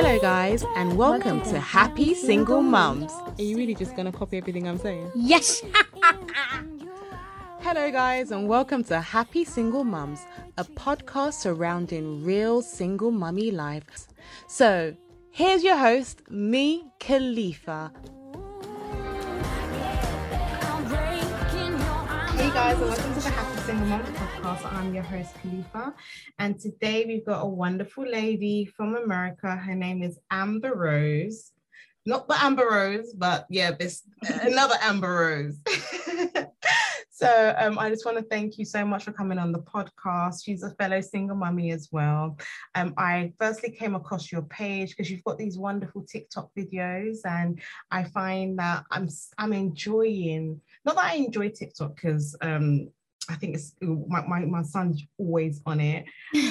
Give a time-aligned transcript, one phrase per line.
[0.00, 3.10] Hello, guys, and welcome to Happy Single Mums.
[3.36, 5.10] Are you really just gonna copy everything I'm saying?
[5.16, 5.60] Yes.
[7.58, 10.20] Hello, guys, and welcome to Happy Single Mums,
[10.56, 14.06] a podcast surrounding real single mummy lives.
[14.46, 14.94] So,
[15.32, 17.90] here's your host, me, Khalifa.
[22.48, 24.72] Hey guys, and welcome to the Happy Single Mom podcast.
[24.72, 25.94] I'm your host, Khalifa.
[26.38, 29.54] And today we've got a wonderful lady from America.
[29.54, 31.52] Her name is Amber Rose.
[32.06, 34.02] Not the Amber Rose, but yeah, this
[34.40, 35.60] another Amber Rose.
[37.10, 40.42] so um, I just want to thank you so much for coming on the podcast.
[40.42, 42.38] She's a fellow single mummy as well.
[42.74, 47.60] Um, I firstly came across your page because you've got these wonderful TikTok videos, and
[47.90, 49.06] I find that I'm
[49.36, 52.88] I'm enjoying not that I enjoy TikTok because um,
[53.28, 56.06] I think it's my, my, my son's always on it,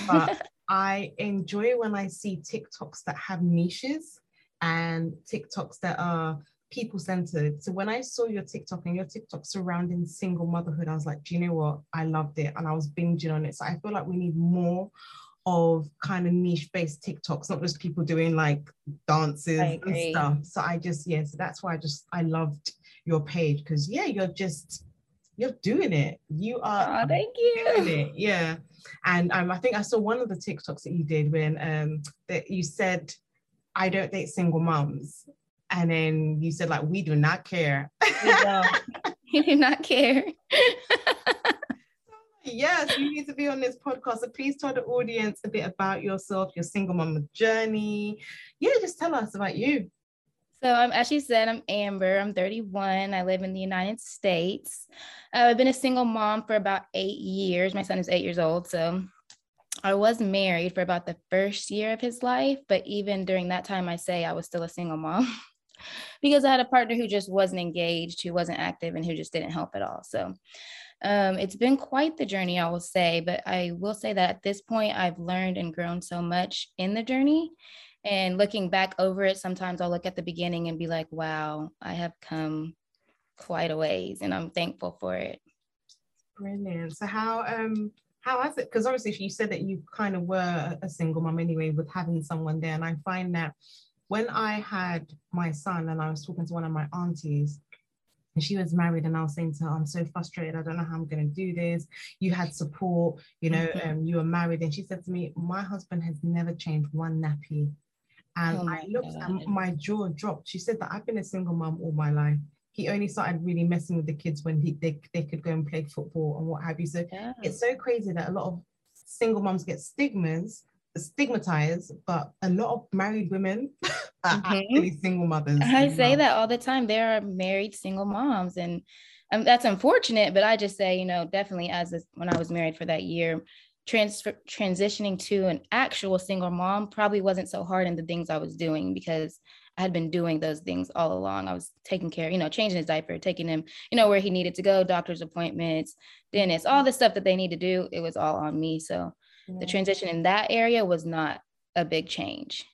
[0.08, 4.20] but I enjoy when I see TikToks that have niches
[4.62, 6.38] and TikToks that are
[6.70, 7.64] people centered.
[7.64, 11.24] So when I saw your TikTok and your TikTok surrounding single motherhood, I was like,
[11.24, 11.80] do you know what?
[11.94, 13.56] I loved it and I was binging on it.
[13.56, 14.92] So I feel like we need more
[15.48, 18.70] of kind of niche based TikToks, not just people doing like
[19.08, 20.38] dances and stuff.
[20.44, 22.74] So I just, yeah, so that's why I just, I loved
[23.08, 24.84] your page because yeah, you're just
[25.38, 26.20] you're doing it.
[26.30, 27.74] You are oh, thank you.
[27.76, 28.12] Doing it.
[28.16, 28.58] Yeah.
[29.06, 32.02] And um, I think I saw one of the TikToks that you did when um
[32.28, 33.14] that you said,
[33.76, 35.26] I don't date single moms.
[35.70, 37.92] And then you said, like, we do not care.
[38.24, 38.68] We don't.
[39.34, 40.24] we do not care.
[42.44, 44.20] yes, you need to be on this podcast.
[44.20, 48.20] So please tell the audience a bit about yourself, your single mom journey.
[48.60, 49.92] Yeah, just tell us about you.
[50.64, 52.18] So I'm as she said, I'm Amber.
[52.18, 53.14] I'm 31.
[53.14, 54.88] I live in the United States.
[55.34, 57.76] Uh, I've been a single mom for about eight years.
[57.76, 58.68] My son is eight years old.
[58.68, 59.04] So
[59.84, 63.66] I was married for about the first year of his life, but even during that
[63.66, 65.32] time, I say I was still a single mom
[66.22, 69.34] because I had a partner who just wasn't engaged, who wasn't active, and who just
[69.34, 70.02] didn't help at all.
[70.04, 70.34] So
[71.04, 73.20] um, it's been quite the journey, I will say.
[73.20, 76.96] But I will say that at this point, I've learned and grown so much in
[76.96, 77.52] the journey.
[78.10, 81.72] And looking back over it, sometimes I'll look at the beginning and be like, wow,
[81.82, 82.74] I have come
[83.38, 85.42] quite a ways and I'm thankful for it.
[86.38, 86.96] Brilliant.
[86.96, 87.92] So how um
[88.22, 91.22] how has it because obviously if you said that you kind of were a single
[91.22, 92.76] mom anyway with having someone there.
[92.76, 93.54] And I find that
[94.08, 97.60] when I had my son and I was talking to one of my aunties,
[98.36, 100.78] and she was married and i was saying to her i'm so frustrated i don't
[100.78, 101.88] know how i'm going to do this
[102.20, 103.90] you had support you know mm-hmm.
[103.90, 107.20] um, you were married and she said to me my husband has never changed one
[107.20, 107.72] nappy
[108.38, 109.30] and oh I looked God.
[109.30, 110.48] and my jaw dropped.
[110.48, 112.38] She said that I've been a single mom all my life.
[112.72, 115.68] He only started really messing with the kids when he they, they could go and
[115.68, 116.86] play football and what have you.
[116.86, 117.34] So yeah.
[117.42, 118.62] it's so crazy that a lot of
[118.94, 120.64] single moms get stigmas,
[120.96, 123.90] stigmatized, but a lot of married women are
[124.26, 124.54] mm-hmm.
[124.54, 125.60] actually single mothers.
[125.64, 126.18] I say moms.
[126.20, 126.86] that all the time.
[126.86, 128.84] There are married single moms and
[129.32, 132.50] um, that's unfortunate, but I just say, you know, definitely as a, when I was
[132.50, 133.44] married for that year,
[133.88, 138.38] transfer transitioning to an actual single mom probably wasn't so hard in the things I
[138.38, 139.40] was doing because
[139.78, 141.48] I had been doing those things all along.
[141.48, 144.30] I was taking care, you know, changing his diaper, taking him, you know, where he
[144.30, 145.96] needed to go, doctor's appointments,
[146.34, 147.88] dentist, all the stuff that they need to do.
[147.92, 148.80] It was all on me.
[148.80, 149.14] So
[149.48, 149.56] yeah.
[149.60, 151.42] the transition in that area was not
[151.76, 152.66] a big change.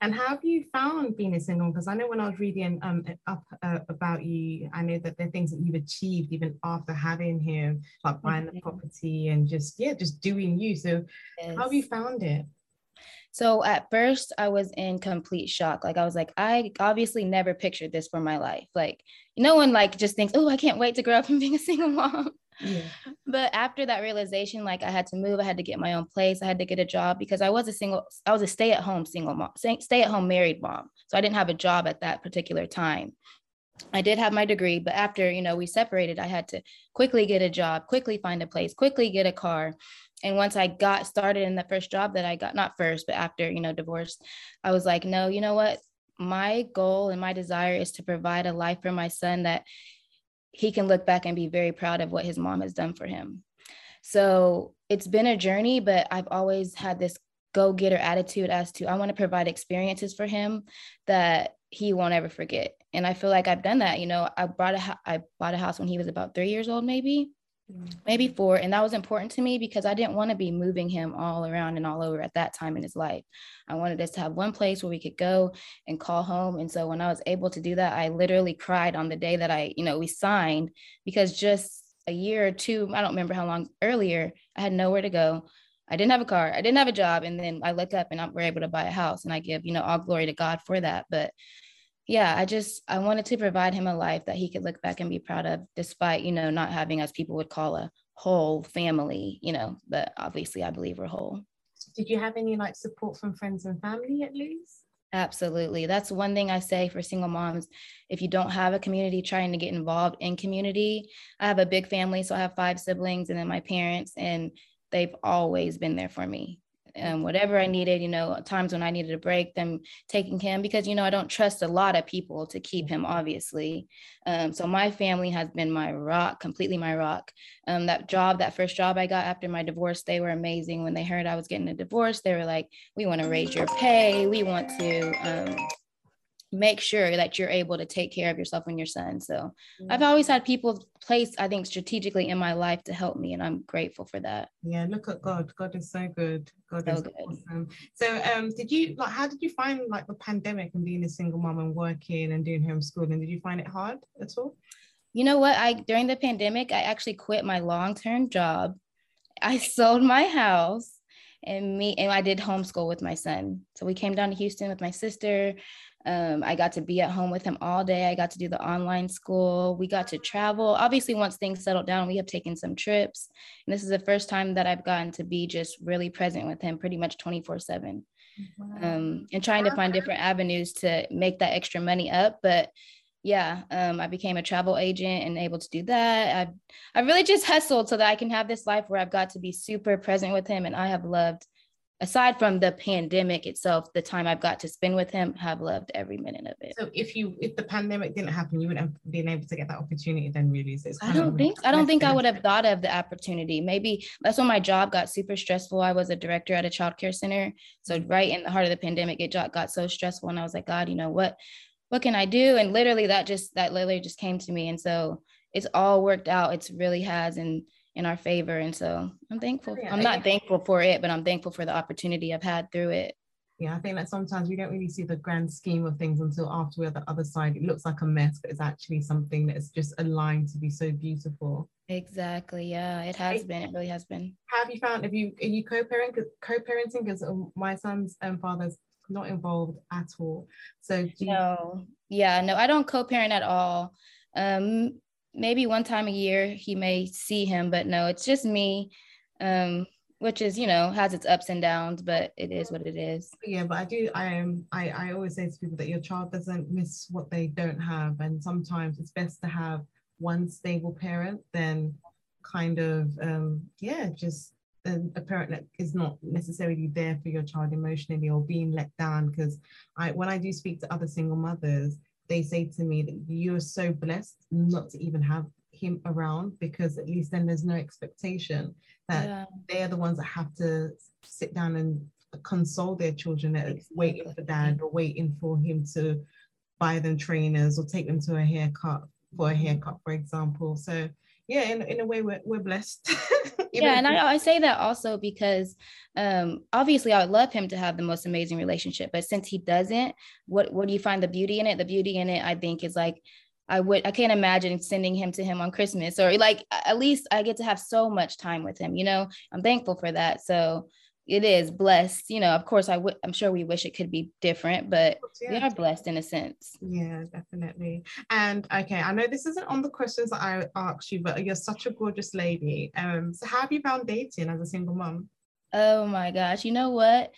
[0.00, 1.70] And how have you found being a single?
[1.70, 5.16] Because I know when I was reading um, up uh, about you, I know that
[5.16, 8.56] there are things that you've achieved even after having him, like buying mm-hmm.
[8.56, 10.76] the property and just yeah, just doing you.
[10.76, 11.04] So
[11.38, 11.56] yes.
[11.56, 12.46] how have you found it?
[13.34, 15.82] So at first, I was in complete shock.
[15.82, 18.68] Like I was like, I obviously never pictured this for my life.
[18.76, 19.02] Like
[19.36, 21.58] no one like just thinks, oh, I can't wait to grow up and being a
[21.58, 22.30] single mom.
[22.60, 22.82] Yeah.
[23.26, 26.04] But after that realization, like I had to move, I had to get my own
[26.04, 28.46] place, I had to get a job because I was a single, I was a
[28.46, 30.90] stay at home single mom, stay at home married mom.
[31.08, 33.14] So I didn't have a job at that particular time.
[33.92, 36.62] I did have my degree, but after, you know, we separated, I had to
[36.94, 39.74] quickly get a job, quickly find a place, quickly get a car.
[40.24, 43.14] And once I got started in the first job that I got, not first, but
[43.14, 44.24] after, you know, divorced,
[44.64, 45.78] I was like, no, you know what?
[46.18, 49.64] My goal and my desire is to provide a life for my son that
[50.52, 53.06] he can look back and be very proud of what his mom has done for
[53.06, 53.42] him.
[54.02, 57.18] So it's been a journey, but I've always had this
[57.52, 60.64] go getter attitude as to I want to provide experiences for him
[61.06, 62.74] that he won't ever forget.
[62.92, 64.00] And I feel like I've done that.
[64.00, 66.68] You know, I bought a I bought a house when he was about three years
[66.68, 67.30] old, maybe
[68.06, 68.56] maybe four.
[68.56, 71.46] And that was important to me because I didn't want to be moving him all
[71.46, 73.24] around and all over at that time in his life.
[73.68, 75.52] I wanted us to have one place where we could go
[75.88, 76.58] and call home.
[76.58, 79.36] And so when I was able to do that, I literally cried on the day
[79.36, 80.70] that I, you know, we signed
[81.04, 85.02] because just a year or two, I don't remember how long earlier, I had nowhere
[85.02, 85.46] to go.
[85.88, 88.08] I didn't have a car, I didn't have a job, and then I look up
[88.10, 90.24] and I'm, we're able to buy a house, and I give you know all glory
[90.26, 91.04] to God for that.
[91.10, 91.30] But
[92.06, 95.00] yeah, I just I wanted to provide him a life that he could look back
[95.00, 98.62] and be proud of, despite you know not having as people would call a whole
[98.62, 99.78] family, you know.
[99.88, 101.42] But obviously, I believe we're whole.
[101.96, 104.80] Did you have any like support from friends and family at least?
[105.12, 105.86] Absolutely.
[105.86, 107.68] That's one thing I say for single moms.
[108.10, 111.08] If you don't have a community, trying to get involved in community.
[111.38, 114.50] I have a big family, so I have five siblings and then my parents, and
[114.90, 116.58] they've always been there for me
[116.96, 120.62] um, whatever I needed, you know, times when I needed a break, them taking him
[120.62, 123.88] because, you know, I don't trust a lot of people to keep him, obviously.
[124.26, 127.32] Um, so my family has been my rock, completely my rock.
[127.66, 130.82] Um, that job, that first job I got after my divorce, they were amazing.
[130.82, 133.54] When they heard I was getting a divorce, they were like, we want to raise
[133.54, 134.26] your pay.
[134.26, 135.56] We want to, um,
[136.54, 139.20] make sure that you're able to take care of yourself and your son.
[139.20, 139.90] So mm-hmm.
[139.90, 143.42] I've always had people placed, I think, strategically in my life to help me, and
[143.42, 144.48] I'm grateful for that.
[144.62, 145.52] Yeah, look at God.
[145.56, 146.50] God is so good.
[146.70, 147.12] God so is good.
[147.18, 147.68] awesome.
[147.94, 149.10] So, um, did you like?
[149.10, 152.44] How did you find like the pandemic and being a single mom and working and
[152.44, 153.20] doing homeschooling?
[153.20, 154.56] Did you find it hard at all?
[155.12, 155.56] You know what?
[155.56, 158.76] I during the pandemic, I actually quit my long term job.
[159.42, 161.00] I sold my house
[161.46, 163.60] and me and I did homeschool with my son.
[163.76, 165.54] So we came down to Houston with my sister.
[166.06, 168.06] Um, I got to be at home with him all day.
[168.06, 169.76] I got to do the online school.
[169.78, 170.66] We got to travel.
[170.66, 173.28] Obviously, once things settled down, we have taken some trips.
[173.66, 176.60] And this is the first time that I've gotten to be just really present with
[176.60, 178.04] him pretty much 24 7.
[178.82, 182.40] Um, and trying to find different avenues to make that extra money up.
[182.42, 182.70] But
[183.22, 186.48] yeah, um, I became a travel agent and able to do that.
[186.48, 189.30] I I really just hustled so that I can have this life where I've got
[189.30, 191.46] to be super present with him, and I have loved
[192.04, 195.90] aside from the pandemic itself, the time I've got to spend with him, have loved
[195.94, 196.74] every minute of it.
[196.78, 199.68] So if you if the pandemic didn't happen, you wouldn't have been able to get
[199.68, 200.76] that opportunity then really.
[200.76, 203.62] So I don't think I don't think I would have thought of the opportunity.
[203.62, 205.80] Maybe that's when my job got super stressful.
[205.80, 207.52] I was a director at a child care center.
[207.82, 208.12] So mm-hmm.
[208.12, 210.28] right in the heart of the pandemic, it got so stressful.
[210.28, 211.38] And I was like, God, you know what?
[211.88, 212.56] What can I do?
[212.58, 214.68] And literally that just that literally just came to me.
[214.68, 215.22] And so
[215.54, 216.52] it's all worked out.
[216.52, 217.38] It's really has.
[217.38, 217.62] And
[217.94, 218.58] in our favor.
[218.58, 219.76] And so I'm thankful.
[219.90, 223.14] I'm not thankful for it, but I'm thankful for the opportunity I've had through it.
[223.58, 226.50] Yeah, I think that sometimes we don't really see the grand scheme of things until
[226.50, 227.56] after we're the other side.
[227.56, 230.90] It looks like a mess, but it's actually something that's just aligned to be so
[230.90, 231.68] beautiful.
[231.88, 232.66] Exactly.
[232.66, 233.62] Yeah, it has been.
[233.62, 234.34] It really has been.
[234.46, 235.04] Have you found?
[235.04, 237.04] Have you are you co-parent co-parenting?
[237.04, 237.22] Because
[237.54, 238.76] my son's um, father's
[239.08, 240.48] not involved at all.
[240.80, 243.92] So you- no, yeah, no, I don't co-parent at all.
[244.34, 244.98] Um,
[245.34, 248.90] maybe one time a year he may see him, but no, it's just me.
[249.40, 249.86] Um,
[250.24, 253.30] which is you know has its ups and downs but it is what it is
[253.44, 256.32] yeah but i do i am I, I always say to people that your child
[256.32, 259.82] doesn't miss what they don't have and sometimes it's best to have
[260.18, 261.92] one stable parent than
[262.42, 264.54] kind of um yeah just
[264.86, 268.90] a, a parent that is not necessarily there for your child emotionally or being let
[268.96, 269.58] down because
[269.98, 271.98] i when i do speak to other single mothers
[272.28, 276.98] they say to me that you're so blessed not to even have him around because
[276.98, 278.74] at least then there's no expectation
[279.08, 279.44] that yeah.
[279.68, 280.90] they are the ones that have to
[281.24, 282.06] sit down and
[282.42, 283.96] console their children that exactly.
[283.96, 286.24] waiting for dad or waiting for him to
[286.78, 289.04] buy them trainers or take them to a haircut
[289.36, 289.62] for a mm-hmm.
[289.62, 290.76] haircut, for example.
[290.76, 291.08] So
[291.46, 293.10] yeah, in, in a way we're, we're blessed.
[293.72, 295.76] yeah, and I, I say that also because
[296.16, 299.58] um, obviously I would love him to have the most amazing relationship, but since he
[299.58, 300.14] doesn't,
[300.46, 301.78] what what do you find the beauty in it?
[301.78, 303.20] The beauty in it, I think, is like
[303.68, 307.28] I would I can't imagine sending him to him on Christmas or like at least
[307.30, 308.96] I get to have so much time with him.
[308.96, 310.42] You know, I'm thankful for that.
[310.42, 310.88] So
[311.26, 312.28] it is blessed.
[312.28, 313.16] You know, of course, I would.
[313.24, 315.50] I'm sure we wish it could be different, but yeah.
[315.50, 316.76] we are blessed in a sense.
[316.80, 318.04] Yeah, definitely.
[318.30, 321.54] And okay, I know this isn't on the questions that I asked you, but you're
[321.54, 322.90] such a gorgeous lady.
[322.96, 325.28] Um, so how have you found dating as a single mom?
[325.72, 327.32] Oh my gosh, you know what?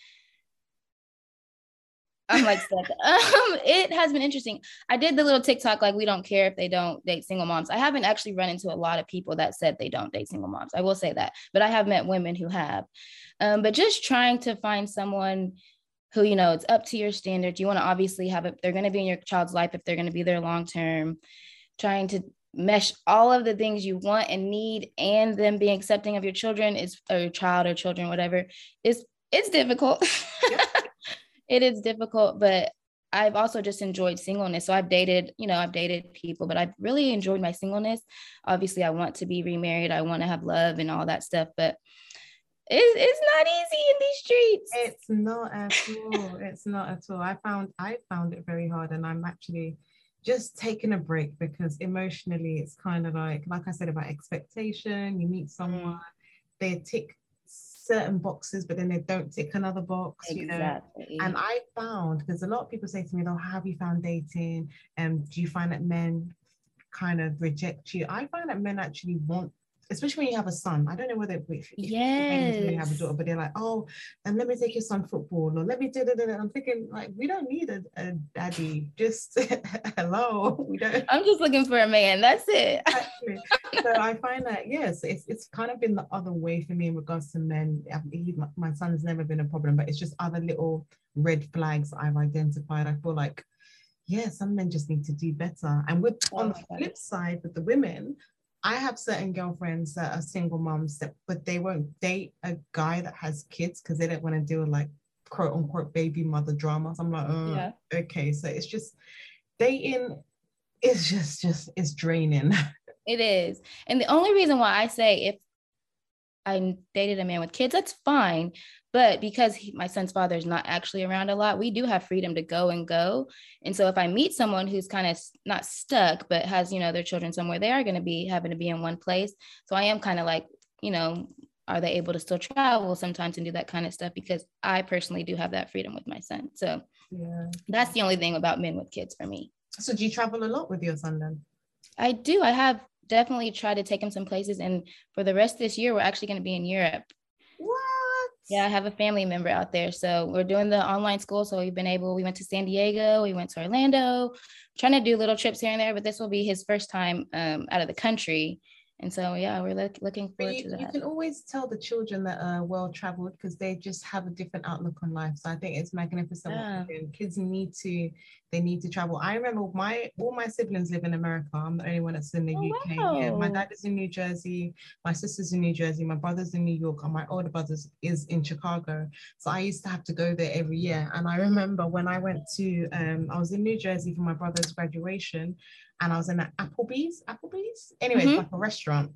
[2.28, 2.60] I'm like.
[2.70, 4.60] Um, it has been interesting.
[4.88, 7.70] I did the little TikTok like we don't care if they don't date single moms.
[7.70, 10.48] I haven't actually run into a lot of people that said they don't date single
[10.48, 10.72] moms.
[10.74, 12.84] I will say that, but I have met women who have.
[13.40, 15.52] Um, but just trying to find someone
[16.14, 17.60] who you know it's up to your standards.
[17.60, 18.58] You want to obviously have it.
[18.62, 20.66] They're going to be in your child's life if they're going to be there long
[20.66, 21.18] term.
[21.78, 22.22] Trying to
[22.54, 26.32] mesh all of the things you want and need, and them being accepting of your
[26.32, 28.46] children is or your child or children, whatever.
[28.82, 30.02] Is it's difficult.
[31.48, 32.72] it is difficult, but
[33.12, 34.66] I've also just enjoyed singleness.
[34.66, 38.00] So I've dated, you know, I've dated people, but I've really enjoyed my singleness.
[38.44, 39.90] Obviously, I want to be remarried.
[39.90, 41.76] I want to have love and all that stuff, but
[42.68, 44.70] it's, it's not easy in these streets.
[44.74, 46.36] It's not at all.
[46.40, 47.22] it's not at all.
[47.22, 49.76] I found I found it very hard, and I'm actually
[50.24, 55.20] just taking a break because emotionally, it's kind of like like I said about expectation.
[55.20, 55.50] You meet mm.
[55.50, 56.00] someone,
[56.58, 57.16] they tick
[57.86, 61.06] certain boxes, but then they don't tick another box, exactly.
[61.08, 61.24] you know.
[61.24, 63.76] And I found because a lot of people say to me, "Oh, how have you
[63.76, 64.70] found dating?
[64.96, 66.34] And um, do you find that men
[66.92, 69.52] kind of reject you?" I find that men actually want
[69.90, 70.86] especially when you have a son.
[70.90, 72.54] I don't know whether if, yes.
[72.54, 73.86] when you have a daughter, but they're like, oh,
[74.24, 76.38] and let me take your son football, or let me do that.
[76.40, 78.90] I'm thinking like, we don't need a, a daddy.
[78.96, 79.38] Just
[79.96, 81.04] hello, we don't.
[81.08, 82.20] I'm just looking for a man.
[82.20, 82.82] That's it.
[83.82, 86.88] so I find that yes, it's it's kind of been the other way for me
[86.88, 87.82] in regards to men.
[87.92, 91.92] Um, he, my son's never been a problem, but it's just other little red flags
[91.92, 92.86] I've identified.
[92.86, 93.44] I feel like
[94.08, 95.84] yeah, some men just need to do better.
[95.88, 98.16] And with on the flip side, with the women,
[98.66, 103.00] I have certain girlfriends that are single moms that, but they won't date a guy
[103.00, 104.88] that has kids because they don't want to deal with like
[105.30, 106.98] quote unquote baby mother dramas.
[106.98, 107.70] I'm like, oh, yeah.
[107.94, 108.32] okay.
[108.32, 108.96] So it's just
[109.60, 110.20] dating
[110.82, 112.52] is just just it's draining.
[113.08, 113.62] It is.
[113.86, 115.36] And the only reason why I say if
[116.46, 118.52] I dated a man with kids, that's fine.
[118.92, 122.04] But because he, my son's father is not actually around a lot, we do have
[122.04, 123.28] freedom to go and go.
[123.62, 126.92] And so if I meet someone who's kind of not stuck, but has, you know,
[126.92, 129.34] their children somewhere, they are going to be having to be in one place.
[129.66, 130.46] So I am kind of like,
[130.80, 131.26] you know,
[131.68, 134.14] are they able to still travel sometimes and do that kind of stuff?
[134.14, 136.50] Because I personally do have that freedom with my son.
[136.54, 137.50] So yeah.
[137.68, 139.52] that's the only thing about men with kids for me.
[139.72, 141.40] So do you travel a lot with your son then?
[141.98, 142.42] I do.
[142.42, 144.58] I have definitely try to take him some places.
[144.60, 147.04] And for the rest of this year, we're actually going to be in Europe.
[147.58, 148.30] What?
[148.48, 149.90] Yeah, I have a family member out there.
[149.90, 151.44] So we're doing the online school.
[151.44, 154.34] So we've been able, we went to San Diego, we went to Orlando,
[154.78, 157.26] trying to do little trips here and there, but this will be his first time
[157.32, 158.60] um, out of the country.
[159.00, 160.80] And so, yeah, we're look, looking forward you, to that.
[160.80, 164.30] You can always tell the children that are well traveled because they just have a
[164.30, 165.34] different outlook on life.
[165.36, 166.54] So I think it's magnificent.
[166.54, 166.84] Yeah.
[167.12, 168.10] Kids need to,
[168.52, 169.18] they need to travel.
[169.22, 171.48] I remember my all my siblings live in America.
[171.52, 172.96] I'm the only one that's in the oh, UK.
[172.96, 173.20] Wow.
[173.20, 174.72] Yeah, my dad is in New Jersey,
[175.04, 178.24] my sister's in New Jersey, my brother's in New York, and my older brother is
[178.26, 179.10] in Chicago.
[179.36, 181.10] So I used to have to go there every year.
[181.12, 184.32] And I remember when I went to, um, I was in New Jersey for my
[184.32, 185.56] brother's graduation
[186.00, 188.36] and I was in an Applebee's, Applebee's, anyway, mm-hmm.
[188.38, 189.12] like a restaurant.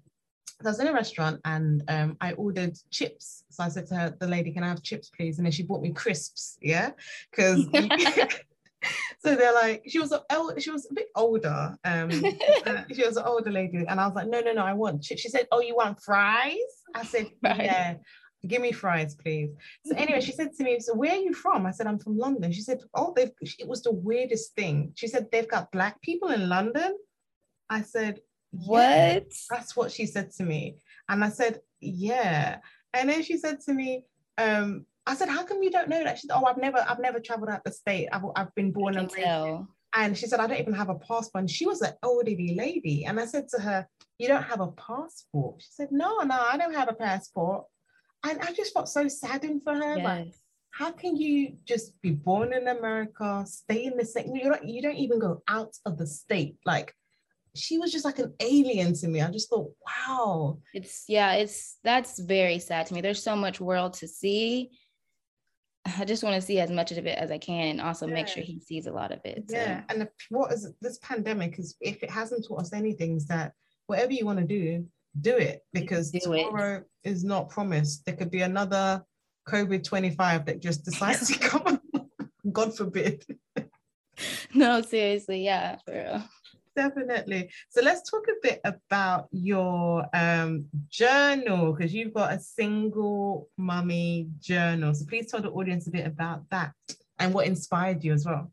[0.63, 3.45] So I was in a restaurant and um, I ordered chips.
[3.51, 5.39] So I said to her, the lady, can I have chips, please?
[5.39, 6.91] And then she bought me crisps, yeah,
[7.31, 7.67] because.
[9.19, 10.23] so they're like, she was a
[10.59, 11.77] she was a bit older.
[11.85, 12.11] Um,
[12.67, 15.03] uh, she was an older lady, and I was like, no, no, no, I want
[15.03, 15.21] chips.
[15.21, 16.57] She said, oh, you want fries?
[16.95, 17.97] I said, yeah
[18.47, 19.51] give me fries, please.
[19.87, 21.67] So anyway, she said to me, so where are you from?
[21.67, 22.53] I said, I'm from London.
[22.53, 24.93] She said, oh, they've, it was the weirdest thing.
[24.95, 26.97] She said, they've got black people in London.
[27.69, 28.21] I said,
[28.51, 29.31] what?
[29.51, 30.77] That's what she said to me.
[31.09, 32.59] And I said, yeah.
[32.95, 34.05] And then she said to me,
[34.39, 36.19] um, I said, how come you don't know that?
[36.19, 38.09] She said, oh, I've never, I've never traveled out the state.
[38.13, 39.67] I've, I've been born and raised.
[39.95, 41.43] And she said, I don't even have a passport.
[41.43, 43.05] And she was an elderly lady.
[43.07, 45.63] And I said to her, you don't have a passport?
[45.63, 47.65] She said, no, no, I don't have a passport.
[48.25, 49.97] And I just felt so saddened for her.
[49.97, 50.05] Yes.
[50.05, 50.35] Like,
[50.73, 54.35] how can you just be born in America, stay in the same?
[54.35, 56.57] You don't, you don't even go out of the state.
[56.65, 56.95] Like,
[57.55, 59.21] she was just like an alien to me.
[59.21, 60.59] I just thought, wow.
[60.73, 63.01] It's yeah, it's that's very sad to me.
[63.01, 64.71] There's so much world to see.
[65.85, 68.15] I just want to see as much of it as I can and also yeah.
[68.15, 69.45] make sure he sees a lot of it.
[69.49, 69.57] So.
[69.57, 69.83] Yeah.
[69.89, 73.53] And what is this pandemic is if it hasn't taught us anything, is that
[73.87, 74.87] whatever you want to do,
[75.19, 77.09] do it because do tomorrow it.
[77.09, 78.05] is not promised.
[78.05, 79.05] There could be another
[79.49, 81.81] COVID 25 that just decides to come.
[82.53, 83.25] God forbid.
[84.55, 86.23] no, seriously, yeah, for real.
[86.77, 87.51] Definitely.
[87.69, 94.29] So let's talk a bit about your um, journal because you've got a single mummy
[94.39, 94.95] journal.
[94.95, 96.73] So please tell the audience a bit about that
[97.19, 98.53] and what inspired you as well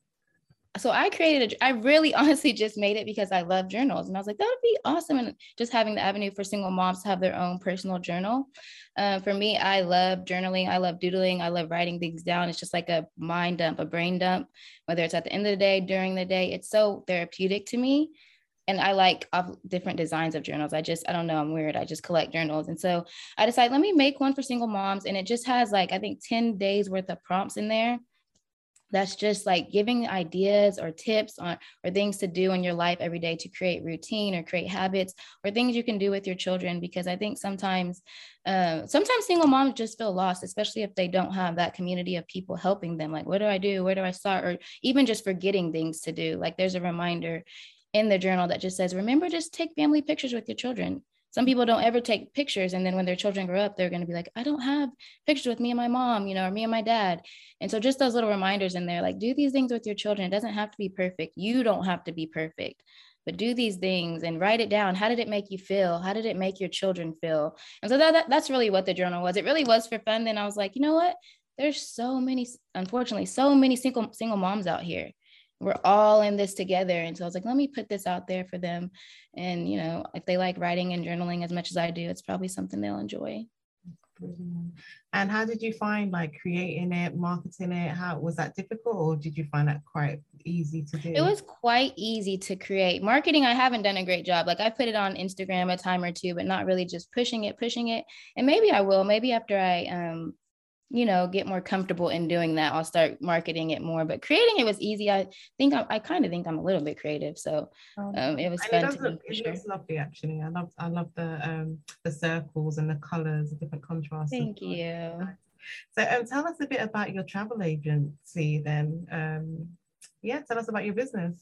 [0.78, 4.08] so I created a, I really honestly just made it because I love journals.
[4.08, 5.18] And I was like, that would be awesome.
[5.18, 8.48] And just having the avenue for single moms to have their own personal journal.
[8.98, 10.68] Uh, for me, I love journaling.
[10.68, 11.42] I love doodling.
[11.42, 12.50] I love writing things down.
[12.50, 14.48] It's just like a mind dump, a brain dump,
[14.86, 16.54] whether it's at the end of the day, during the day.
[16.54, 18.10] It's so therapeutic to me.
[18.70, 19.30] And I like
[19.66, 20.74] different designs of journals.
[20.74, 21.78] I just, I don't know, I'm weird.
[21.78, 22.68] I just collect journals.
[22.68, 23.06] And so
[23.38, 25.06] I decided, let me make one for single moms.
[25.06, 27.98] And it just has like, I think 10 days worth of prompts in there
[28.92, 32.98] that's just like giving ideas or tips on or things to do in your life
[33.00, 35.14] every day to create routine or create habits
[35.44, 38.02] or things you can do with your children because i think sometimes
[38.46, 42.28] uh, sometimes single moms just feel lost especially if they don't have that community of
[42.28, 43.84] people helping them like what do i do?
[43.84, 44.46] Where do i start?
[44.46, 47.44] or even just forgetting things to do like there's a reminder
[47.94, 51.02] in the journal that just says remember just take family pictures with your children
[51.32, 54.02] some people don't ever take pictures and then when their children grow up they're going
[54.02, 54.90] to be like i don't have
[55.26, 57.22] pictures with me and my mom you know or me and my dad
[57.62, 60.28] and so just those little reminders in there like do these things with your children
[60.28, 62.82] it doesn't have to be perfect you don't have to be perfect
[63.28, 64.96] but do these things and write it down.
[64.96, 66.00] How did it make you feel?
[66.00, 67.58] How did it make your children feel?
[67.84, 69.36] And so that, that that's really what the journal was.
[69.36, 70.24] It really was for fun.
[70.24, 71.14] Then I was like, you know what?
[71.58, 75.12] There's so many, unfortunately, so many single single moms out here.
[75.60, 76.94] We're all in this together.
[76.94, 78.92] And so I was like, let me put this out there for them.
[79.36, 82.22] And you know, if they like writing and journaling as much as I do, it's
[82.22, 83.46] probably something they'll enjoy.
[84.20, 84.74] Brilliant.
[85.14, 87.90] And how did you find like creating it, marketing it?
[87.90, 91.14] How was that difficult or did you find that quite easy to do?
[91.14, 93.04] It was quite easy to create.
[93.04, 94.48] Marketing, I haven't done a great job.
[94.48, 97.46] Like I put it on Instagram a time or two, but not really just pushing
[97.46, 98.06] it, pushing it.
[98.36, 100.34] And maybe I will, maybe after I um
[100.90, 104.06] you know, get more comfortable in doing that, I'll start marketing it more.
[104.06, 105.12] But creating it was easy.
[105.12, 105.28] I
[105.58, 108.50] think I'm, I kind of think I'm a little bit creative, so oh, um, it
[108.50, 108.94] was and fun.
[108.94, 109.52] It, look, it sure.
[109.52, 110.42] looks lovely, actually.
[110.42, 114.32] I love, I love the um, the circles and the colors, the different contrasts.
[114.32, 115.28] Thank you.
[115.98, 119.08] So, um, tell us a bit about your travel agency, then.
[119.12, 119.68] Um,
[120.22, 121.36] yeah, tell us about your business.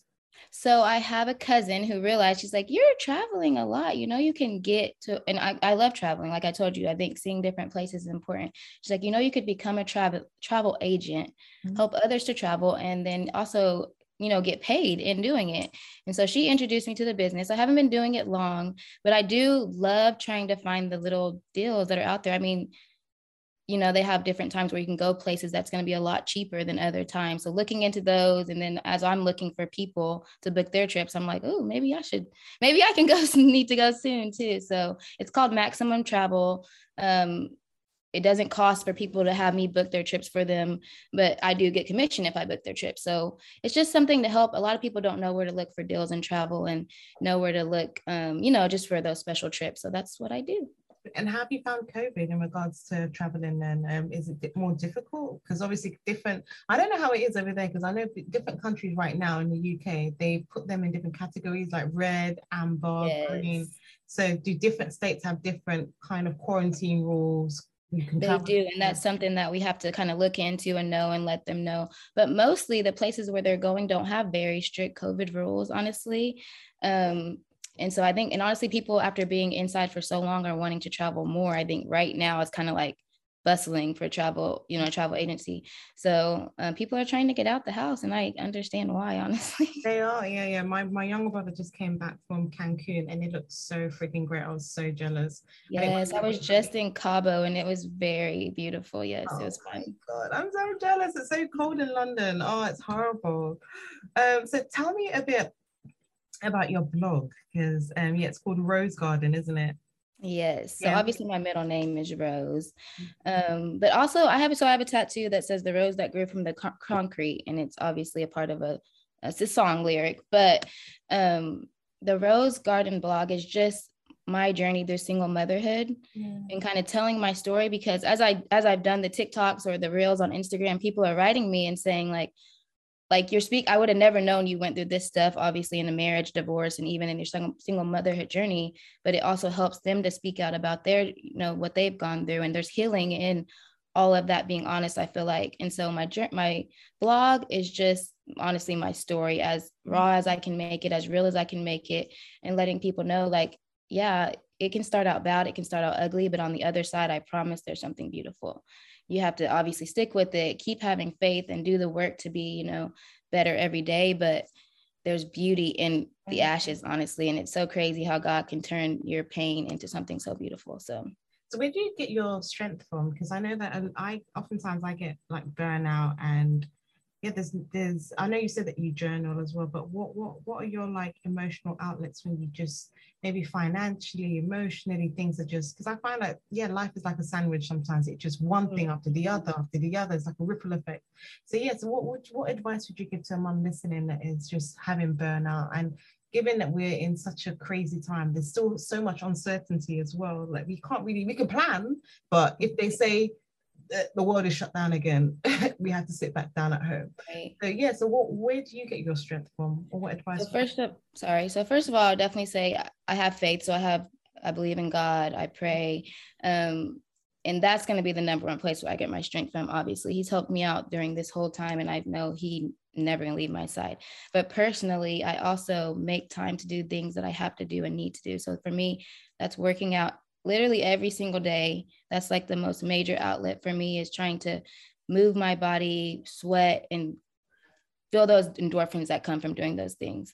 [0.52, 3.98] So I have a cousin who realized she's like, You're traveling a lot.
[3.98, 6.32] You know, you can get to, and I, I love traveling.
[6.32, 8.52] Like I told you, I think seeing different places is important.
[8.82, 11.32] She's like, You know, you could become a travel travel agent,
[11.66, 11.76] mm-hmm.
[11.76, 13.88] help others to travel, and then also
[14.18, 15.70] you know get paid in doing it
[16.08, 19.12] and so she introduced me to the business i haven't been doing it long but
[19.12, 22.70] i do love trying to find the little deals that are out there i mean
[23.68, 25.94] you know they have different times where you can go places that's going to be
[25.94, 27.44] a lot cheaper than other times.
[27.44, 31.16] So looking into those and then as i'm looking for people to book their trips
[31.16, 32.28] i'm like oh maybe i should
[32.62, 34.60] maybe i can go need to go soon too.
[34.60, 36.68] So it's called maximum travel.
[36.98, 37.52] Um,
[38.14, 40.80] it doesn't cost for people to have me book their trips for them
[41.12, 43.04] but i do get commission if i book their trips.
[43.04, 44.52] So it's just something to help.
[44.54, 47.40] A lot of people don't know where to look for deals and travel and know
[47.40, 49.82] where to look um, you know just for those special trips.
[49.82, 50.70] So that's what i do
[51.16, 53.62] and how have you found COVID in regards to traveling?
[53.62, 55.42] And um, is it more difficult?
[55.44, 56.44] Because obviously, different.
[56.70, 59.40] I don't know how it is over there because I know different countries right now
[59.40, 63.30] in the UK they put them in different categories like red, amber, yes.
[63.30, 63.68] green.
[64.08, 67.68] So, do different states have different kind of quarantine rules?
[67.92, 71.12] They do, and that's something that we have to kind of look into and know
[71.12, 71.90] and let them know.
[72.16, 76.44] But mostly, the places where they're going don't have very strict COVID rules, honestly.
[76.84, 77.40] Um,
[77.78, 80.80] and so I think, and honestly, people after being inside for so long are wanting
[80.82, 81.54] to travel more.
[81.56, 82.96] I think right now it's kind of like
[83.46, 85.64] bustling for travel, you know, travel agency.
[85.96, 89.70] So uh, people are trying to get out the house, and I understand why, honestly.
[89.84, 90.64] They are, yeah, yeah.
[90.64, 94.44] My my younger brother just came back from Cancun, and it looked so freaking great.
[94.44, 95.44] I was so jealous.
[95.70, 99.06] Yes, I was just in Cabo, and it was very beautiful.
[99.06, 99.84] Yes, oh, it was fun.
[100.08, 101.16] God, I'm so jealous.
[101.16, 102.42] It's so cold in London.
[102.44, 103.60] Oh, it's horrible.
[104.16, 105.54] Um, so tell me a bit
[106.44, 109.76] about your blog because um yeah it's called rose garden isn't it
[110.20, 110.98] yes so yeah.
[110.98, 113.54] obviously my middle name is rose mm-hmm.
[113.54, 116.12] um but also i have so i have a tattoo that says the rose that
[116.12, 118.80] grew from the co- concrete and it's obviously a part of a
[119.24, 120.66] it's a song lyric but
[121.10, 121.66] um
[122.02, 123.90] the rose garden blog is just
[124.28, 126.40] my journey through single motherhood yeah.
[126.50, 129.78] and kind of telling my story because as i as i've done the tiktoks or
[129.78, 132.32] the reels on instagram people are writing me and saying like
[133.16, 135.88] like your speak i would have never known you went through this stuff obviously in
[135.88, 138.74] a marriage divorce and even in your single, single motherhood journey
[139.06, 142.26] but it also helps them to speak out about their you know what they've gone
[142.26, 143.46] through and there's healing in
[143.96, 145.56] all of that being honest i feel like.
[145.62, 146.66] And so my my
[147.00, 151.26] blog is just honestly my story as raw as i can make it as real
[151.26, 152.12] as i can make it
[152.44, 156.00] and letting people know like yeah it can start out bad it can start out
[156.00, 158.64] ugly but on the other side i promise there's something beautiful
[159.08, 162.30] you have to obviously stick with it, keep having faith and do the work to
[162.30, 162.92] be, you know,
[163.32, 164.14] better every day.
[164.14, 164.48] But
[165.04, 166.48] there's beauty in the mm-hmm.
[166.48, 167.30] ashes, honestly.
[167.30, 170.80] And it's so crazy how God can turn your pain into something so beautiful.
[170.80, 171.06] So
[171.50, 173.12] so where do you get your strength from?
[173.12, 176.68] Because I know that I oftentimes I get like burnout and
[177.26, 180.36] yeah, there's there's I know you said that you journal as well, but what what
[180.44, 182.92] what are your like emotional outlets when you just
[183.24, 187.24] maybe financially, emotionally, things are just because I find that yeah, life is like a
[187.24, 188.08] sandwich sometimes.
[188.08, 188.76] It's just one mm.
[188.76, 190.14] thing after the other after the other.
[190.14, 191.02] It's like a ripple effect.
[191.46, 194.24] So yeah, so what would what advice would you give to a mom listening that
[194.24, 195.98] is just having burnout and
[196.32, 200.46] given that we're in such a crazy time, there's still so much uncertainty as well.
[200.48, 203.32] Like we can't really we can plan, but if they say
[204.16, 205.38] the world is shut down again.
[205.80, 207.12] we have to sit back down at home.
[207.30, 207.56] Right.
[207.62, 207.94] So yeah.
[207.94, 208.32] So what?
[208.32, 210.44] Where do you get your strength from, or what advice?
[210.44, 211.50] So first, of, sorry.
[211.50, 213.64] So first of all, I'll definitely say I have faith.
[213.64, 214.08] So I have.
[214.44, 215.34] I believe in God.
[215.34, 216.12] I pray.
[216.44, 217.02] Um,
[217.46, 219.70] and that's going to be the number one place where I get my strength from.
[219.70, 223.36] Obviously, He's helped me out during this whole time, and I know He never going
[223.36, 223.98] to leave my side.
[224.34, 227.96] But personally, I also make time to do things that I have to do and
[227.96, 228.40] need to do.
[228.40, 229.06] So for me,
[229.40, 230.14] that's working out
[230.46, 231.88] literally every single day.
[232.10, 234.62] That's like the most major outlet for me is trying to
[235.10, 237.18] move my body, sweat, and
[238.12, 240.34] feel those endorphins that come from doing those things.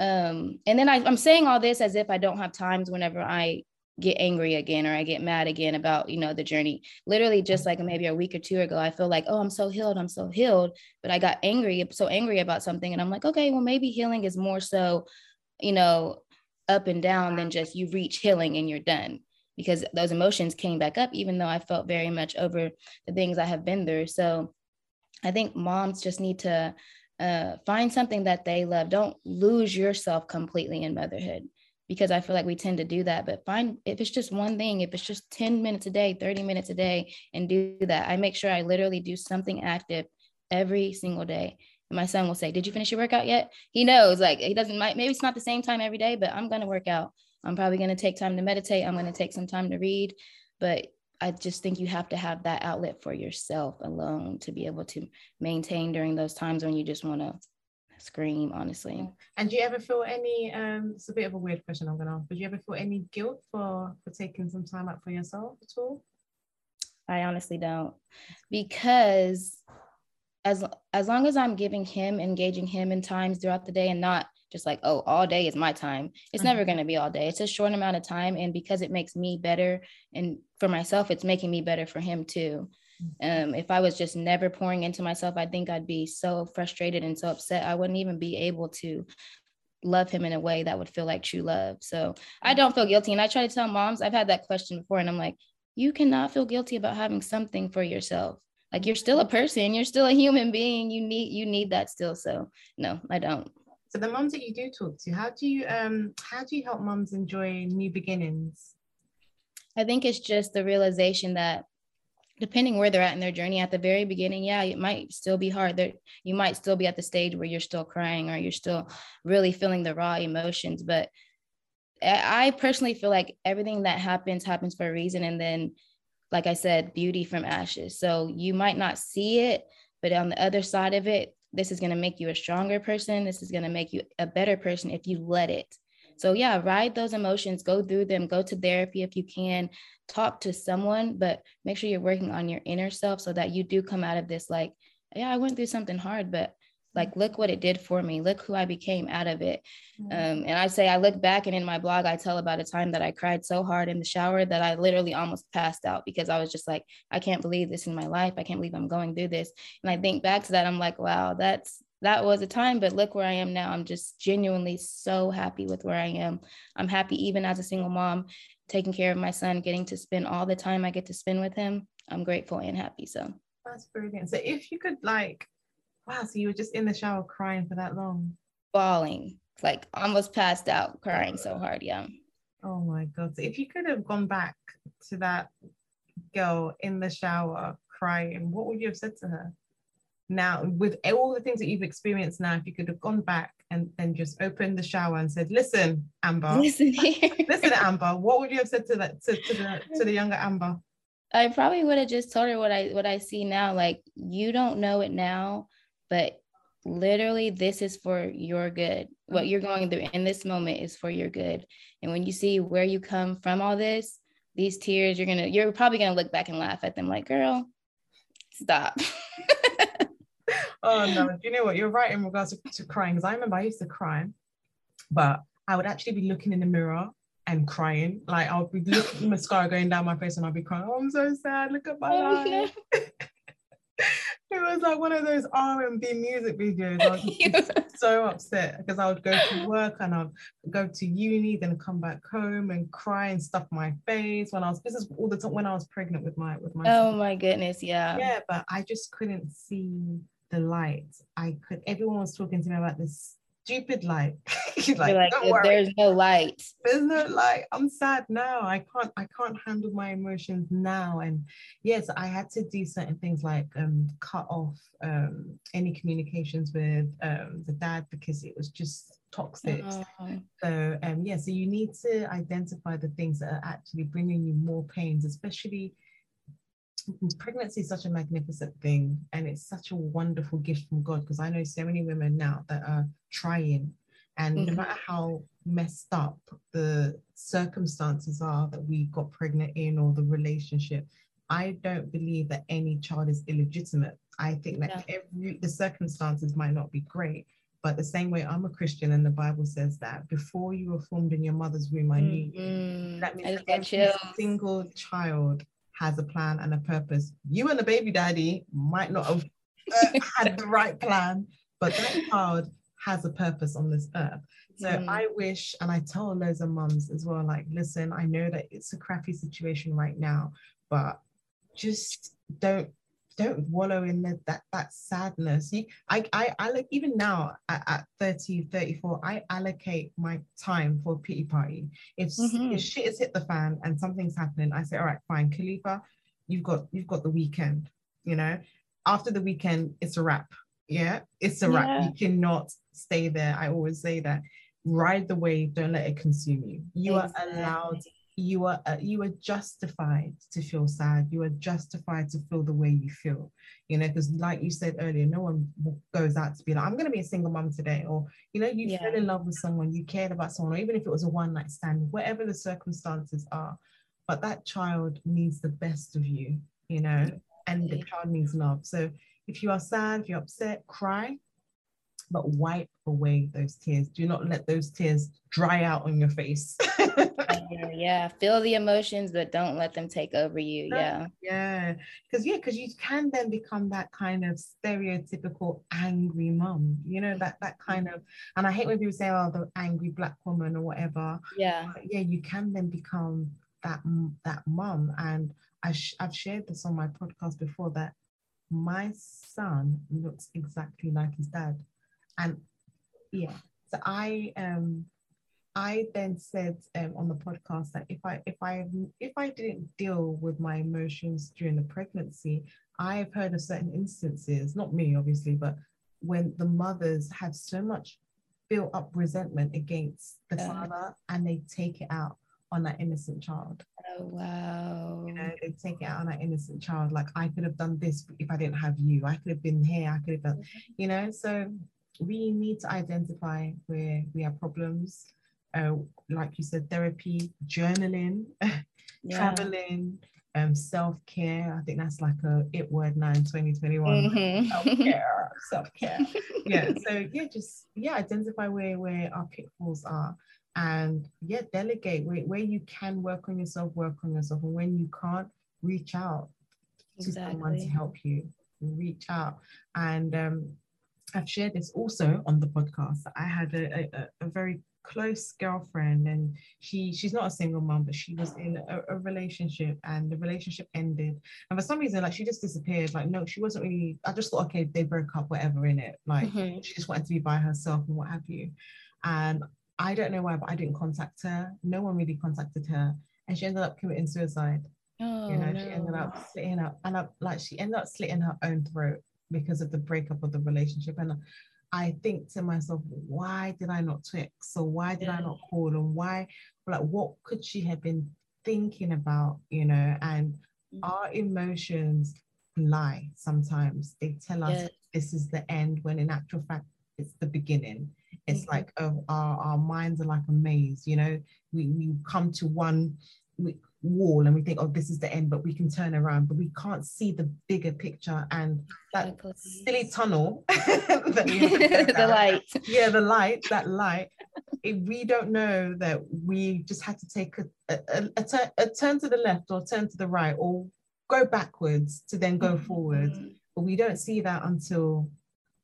[0.00, 3.20] um and then I, i'm saying all this as if i don't have times whenever
[3.22, 3.62] i
[4.00, 6.82] get angry again or I get mad again about, you know, the journey.
[7.06, 9.68] Literally just like maybe a week or two ago, I feel like, oh, I'm so
[9.70, 13.24] healed, I'm so healed, but I got angry, so angry about something and I'm like,
[13.24, 15.06] okay, well maybe healing is more so,
[15.60, 16.18] you know,
[16.68, 19.20] up and down than just you reach healing and you're done
[19.56, 22.70] because those emotions came back up even though I felt very much over
[23.06, 24.08] the things I have been through.
[24.08, 24.52] So
[25.24, 26.74] I think moms just need to
[27.18, 28.90] uh, find something that they love.
[28.90, 31.48] Don't lose yourself completely in motherhood
[31.88, 33.26] because I feel like we tend to do that.
[33.26, 36.42] But find if it's just one thing, if it's just 10 minutes a day, 30
[36.42, 38.08] minutes a day, and do that.
[38.08, 40.06] I make sure I literally do something active
[40.50, 41.56] every single day.
[41.90, 43.52] And my son will say, Did you finish your workout yet?
[43.70, 46.48] He knows, like, he doesn't, maybe it's not the same time every day, but I'm
[46.48, 47.12] going to work out.
[47.46, 48.84] I'm probably going to take time to meditate.
[48.84, 50.14] I'm going to take some time to read.
[50.58, 50.88] But
[51.20, 54.84] I just think you have to have that outlet for yourself alone to be able
[54.86, 55.06] to
[55.40, 57.38] maintain during those times when you just want to
[57.98, 59.08] scream, honestly.
[59.36, 60.52] And do you ever feel any?
[60.52, 62.58] Um, it's a bit of a weird question I'm gonna ask, but do you ever
[62.58, 66.02] feel any guilt for for taking some time out for yourself at all?
[67.08, 67.94] I honestly don't,
[68.50, 69.58] because
[70.44, 74.00] as as long as I'm giving him, engaging him in times throughout the day, and
[74.00, 76.48] not just like oh all day is my time it's mm-hmm.
[76.48, 78.90] never going to be all day it's a short amount of time and because it
[78.90, 79.82] makes me better
[80.14, 82.68] and for myself it's making me better for him too
[83.22, 87.04] um, if I was just never pouring into myself, I think I'd be so frustrated
[87.04, 87.66] and so upset.
[87.66, 89.04] I wouldn't even be able to
[89.84, 91.78] love him in a way that would feel like true love.
[91.80, 93.12] So I don't feel guilty.
[93.12, 95.36] And I try to tell moms, I've had that question before, and I'm like,
[95.74, 98.38] you cannot feel guilty about having something for yourself.
[98.72, 100.90] Like you're still a person, you're still a human being.
[100.90, 102.14] You need you need that still.
[102.14, 103.48] So no, I don't.
[103.96, 106.62] So the moms that you do talk to, how do you um how do you
[106.64, 108.74] help moms enjoy new beginnings?
[109.74, 111.64] I think it's just the realization that
[112.38, 115.38] depending where they're at in their journey at the very beginning yeah it might still
[115.38, 115.78] be hard.
[115.78, 115.92] There
[116.24, 118.86] you might still be at the stage where you're still crying or you're still
[119.24, 121.08] really feeling the raw emotions but
[122.02, 125.24] i personally feel like everything that happens happens for a reason.
[125.24, 125.72] And then
[126.30, 127.98] like i said beauty from ashes.
[127.98, 129.64] So you might not see it
[130.02, 132.80] but on the other side of it this is going to make you a stronger
[132.80, 133.24] person.
[133.24, 135.74] This is going to make you a better person if you let it.
[136.18, 139.68] So yeah, ride those emotions, go through them, go to therapy if you can,
[140.08, 143.62] talk to someone, but make sure you're working on your inner self so that you
[143.62, 144.72] do come out of this like,
[145.14, 146.54] yeah, I went through something hard, but
[146.96, 149.62] like look what it did for me look who i became out of it
[150.10, 152.64] um, and i say i look back and in my blog i tell about a
[152.64, 156.04] time that i cried so hard in the shower that i literally almost passed out
[156.04, 158.74] because i was just like i can't believe this in my life i can't believe
[158.74, 159.50] i'm going through this
[159.82, 162.92] and i think back to that i'm like wow that's that was a time, but
[162.92, 163.70] look where I am now.
[163.70, 166.40] I'm just genuinely so happy with where I am.
[166.76, 168.26] I'm happy even as a single mom,
[168.68, 171.40] taking care of my son, getting to spend all the time I get to spend
[171.40, 171.88] with him.
[172.10, 173.06] I'm grateful and happy.
[173.06, 173.32] So
[173.64, 174.30] that's brilliant.
[174.30, 175.48] So if you could like,
[176.06, 178.36] wow, so you were just in the shower crying for that long?
[178.72, 181.82] Bawling, like almost passed out, crying so hard.
[181.82, 182.06] Yeah.
[182.62, 183.36] Oh my God.
[183.36, 184.56] So if you could have gone back
[185.08, 185.48] to that
[186.34, 189.52] girl in the shower crying, what would you have said to her?
[190.28, 193.52] now with all the things that you've experienced now if you could have gone back
[193.70, 198.40] and then just opened the shower and said listen amber listen here listen amber what
[198.40, 200.76] would you have said to that to, to the to the younger amber
[201.32, 204.52] i probably would have just told her what i what i see now like you
[204.52, 205.68] don't know it now
[206.10, 206.40] but
[206.84, 211.10] literally this is for your good what you're going through in this moment is for
[211.10, 211.66] your good
[212.02, 214.20] and when you see where you come from all this
[214.54, 217.66] these tears you're gonna you're probably gonna look back and laugh at them like girl
[218.52, 218.96] stop
[220.86, 221.76] oh no, you know what?
[221.76, 224.26] You're right in regards to, to crying because I remember I used to cry,
[225.10, 227.08] but I would actually be looking in the mirror
[227.46, 228.22] and crying.
[228.26, 230.84] Like I would be looking mascara going down my face and I'd be crying.
[230.86, 231.72] Oh, I'm so sad.
[231.72, 233.10] Look at my oh, life.
[234.50, 237.02] It was like one of those R&B music videos.
[237.02, 240.30] I was so upset because I would go to work and I'd
[240.70, 244.70] go to uni, then come back home and cry and stuff my face when I
[244.70, 244.80] was.
[244.82, 246.84] This is all the time when I was pregnant with my with my.
[246.88, 247.18] Oh son.
[247.18, 247.82] my goodness!
[247.82, 248.16] Yeah.
[248.18, 251.06] Yeah, but I just couldn't see the light.
[251.36, 254.36] I could, everyone was talking to me about this stupid light.
[254.96, 256.62] like, like there's no light.
[256.84, 257.64] There's no light.
[257.72, 258.60] I'm sad now.
[258.60, 261.18] I can't, I can't handle my emotions now.
[261.18, 261.44] And
[261.82, 267.06] yes, I had to do certain things like um, cut off um, any communications with
[267.22, 269.82] um, the dad because it was just toxic.
[269.84, 270.04] Oh.
[270.62, 274.54] So um, yeah, so you need to identify the things that are actually bringing you
[274.54, 275.92] more pains, especially
[277.38, 281.40] pregnancy is such a magnificent thing and it's such a wonderful gift from God because
[281.40, 283.92] I know so many women now that are trying
[284.38, 284.66] and mm-hmm.
[284.66, 286.38] no matter how messed up
[286.72, 291.06] the circumstances are that we got pregnant in or the relationship,
[291.48, 294.18] I don't believe that any child is illegitimate.
[294.38, 295.16] I think that yeah.
[295.16, 297.46] every the circumstances might not be great,
[297.82, 301.00] But the same way I'm a Christian and the Bible says that before you were
[301.00, 302.60] formed in your mother's womb, I knew you.
[302.60, 303.20] Mm-hmm.
[303.20, 304.16] That means that got every chills.
[304.36, 305.64] single child
[305.98, 307.32] has a plan and a purpose.
[307.48, 309.44] You and the baby daddy might not have
[309.92, 311.46] uh, had the right plan,
[311.80, 312.70] but that child
[313.04, 314.40] has a purpose on this earth.
[314.76, 315.08] So Mhm.
[315.08, 318.66] I wish, and I tell loads of mums as well, like, listen, I know that
[318.70, 320.52] it's a crappy situation right now,
[320.90, 321.20] but
[321.74, 322.90] just don't
[323.36, 325.72] don't wallow in the, that that sadness.
[325.72, 331.00] You, I, I i like even now at, at 30 34 i allocate my time
[331.04, 331.88] for a pity party.
[332.16, 332.74] If, Mhm.
[332.74, 336.02] if shit has hit the fan and something's happening i say all right fine khalifa
[336.48, 337.90] you've got you've got the weekend
[338.26, 338.58] you know?
[339.06, 340.48] After the weekend it's a wrap.
[340.88, 341.20] Yeah?
[341.40, 342.02] It's a wrap.
[342.04, 343.56] You cannot stay there.
[343.58, 344.42] I always say that.
[344.84, 345.74] Ride the wave.
[345.74, 346.82] Don't let it consume you.
[346.94, 348.00] You are allowed
[348.36, 351.28] you are uh, you are justified to feel sad.
[351.30, 353.50] You are justified to feel the way you feel
[353.88, 355.68] you know because like you said earlier no one
[356.12, 358.60] goes out to be like i'm going to be a single mom today or you
[358.60, 358.98] know you Yeah.
[358.98, 361.28] fell in love with someone you cared about someone or even if it was a
[361.28, 363.78] one night stand whatever the circumstances are
[364.26, 367.30] but that child needs the best of you you know
[367.68, 368.86] and the child needs love.
[368.86, 369.10] So
[369.48, 371.36] if you are sad if you're upset cry
[372.30, 374.08] but wipe away those tears.
[374.08, 376.76] Do not let those tears dry out on your face
[377.16, 378.28] yeah, yeah.
[378.28, 380.88] Feel the emotions, but don't let them take over you.
[380.94, 381.26] Yeah.
[381.42, 381.94] Yeah,
[382.30, 387.36] because yeah, because you can then become that kind of stereotypical angry mom, you know,
[387.38, 388.22] that that kind of,
[388.56, 391.40] and I hate when people say, "Oh, the angry black woman" or whatever.
[391.56, 391.90] Yeah.
[391.94, 393.50] But yeah, you can then become
[393.82, 394.00] that
[394.44, 395.52] that mum, and
[395.82, 398.12] I sh- I've shared this on my podcast before that
[398.70, 401.78] my son looks exactly like his dad,
[402.38, 402.60] and
[403.32, 403.54] yeah,
[403.90, 405.06] so I um
[405.76, 408.86] I then said um, on the podcast that if I if I
[409.20, 412.64] if I didn't deal with my emotions during the pregnancy,
[412.98, 415.76] I've heard of certain instances, not me obviously, but
[416.20, 418.18] when the mothers have so much
[418.70, 422.36] built up resentment against the father and they take it out
[422.72, 423.84] on that innocent child.
[424.18, 425.24] Oh, wow.
[425.26, 427.12] You know, they take it out on that innocent child.
[427.12, 429.24] Like I could have done this if I didn't have you.
[429.26, 430.10] I could have been here.
[430.10, 430.62] I could have done,
[430.96, 431.30] you know.
[431.30, 431.70] So
[432.18, 435.32] we need to identify where we have problems.
[435.76, 435.94] Uh,
[436.30, 438.44] like you said, therapy, journaling,
[439.28, 439.38] Yeah.
[439.38, 440.18] traveling,
[440.54, 441.76] um, self-care.
[441.78, 444.30] I think that's like a it word now in 2021.
[444.30, 444.68] Mhm.
[444.68, 446.18] Self-care, self-care.
[446.66, 446.92] yeah.
[447.06, 450.36] So yeah, just yeah, identify where where our pitfalls are.
[450.76, 454.62] And yeah, delegate where, where you can work on yourself, work on yourself.
[454.62, 455.48] And when you can't,
[455.82, 456.48] reach out
[457.20, 458.48] to someone to help you.
[458.80, 459.58] Reach out.
[459.94, 460.56] And um,
[461.34, 463.20] I've shared this also on the podcast.
[463.34, 468.02] I had a, a- a very close girlfriend and she she's not a single mom
[468.02, 471.40] but she was in a, a relationship and the relationship ended.
[471.70, 473.14] And for some reason like she just disappeared.
[473.14, 476.16] Like no she wasn't really i just thought okay they broke up whatever in it.
[476.26, 476.84] Like Mhm.
[476.84, 478.70] she just wanted to be by herself and what have you.
[479.24, 479.62] And
[479.98, 481.72] i don't know why but i didn't contact her.
[481.82, 483.14] No one really contacted her.
[483.48, 484.82] And she ended up committing suicide.
[485.20, 488.40] Oh, you know she ended up slitting up and up like she ended up slitting
[488.40, 491.16] her own throat because of the breakup of the relationship.
[491.18, 491.32] And
[492.02, 493.00] i think to myself
[493.38, 495.88] why did i not text so why did i not call?
[495.98, 496.46] And why
[496.92, 498.22] like what could she have been
[498.68, 500.08] thinking about you know?
[500.32, 500.46] And
[500.94, 501.00] Mm.
[501.10, 502.24] our emotions
[502.76, 504.02] lie sometimes.
[504.20, 504.90] They tell us Yes.
[505.14, 506.86] this is the end when in actual fact
[507.18, 508.00] it's the beginning.
[508.48, 508.72] It's Mhm.
[508.74, 511.34] like oh, our, our minds are like a maze you know?
[511.74, 513.00] We, we come to one
[513.58, 513.70] we,
[514.02, 516.56] wall and we think oh this is the end but we can turn around but
[516.56, 518.80] we can't see the bigger picture and
[519.12, 519.52] that Exactly.
[519.56, 521.70] silly tunnel that we have
[522.06, 522.62] to go the light.
[522.86, 524.28] yeah the light that light
[524.82, 528.88] if we don't know that we just had to take a, a, a, turn, a
[528.88, 530.86] turn to the left or turn to the right or
[531.28, 533.54] go backwards to then go forward Mhm.
[533.74, 535.30] but we don't see that until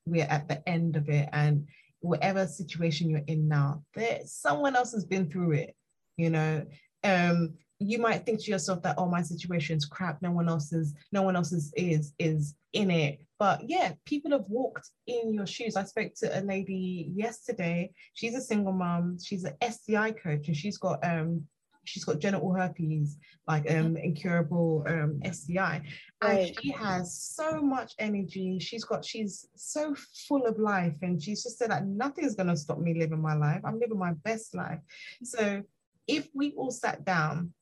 [0.06, 1.66] we're at the end of it and
[2.00, 5.74] whatever situation you're in now there someone else has been through it
[6.16, 6.64] you know
[7.04, 10.20] um you might think to yourself that oh my situation's crap.
[10.22, 11.72] No one else is no one else is
[12.18, 13.20] is in it.
[13.38, 15.76] But yeah people have walked in your shoes.
[15.76, 17.92] I spoke to a lady yesterday.
[18.14, 19.18] She's a single mom.
[19.22, 21.46] She's an sti coach and she's got um
[21.84, 23.16] she's got genital herpes
[23.48, 25.82] like um incurable um sti
[26.22, 26.56] and Right.
[26.60, 28.58] she has so much energy.
[28.60, 29.94] She's got she's so
[30.28, 33.34] full of life and she's just said that nothing's going to stop me living my
[33.34, 33.60] life.
[33.64, 34.78] I'm living my best life.
[35.24, 35.62] So
[36.06, 37.52] if we all sat down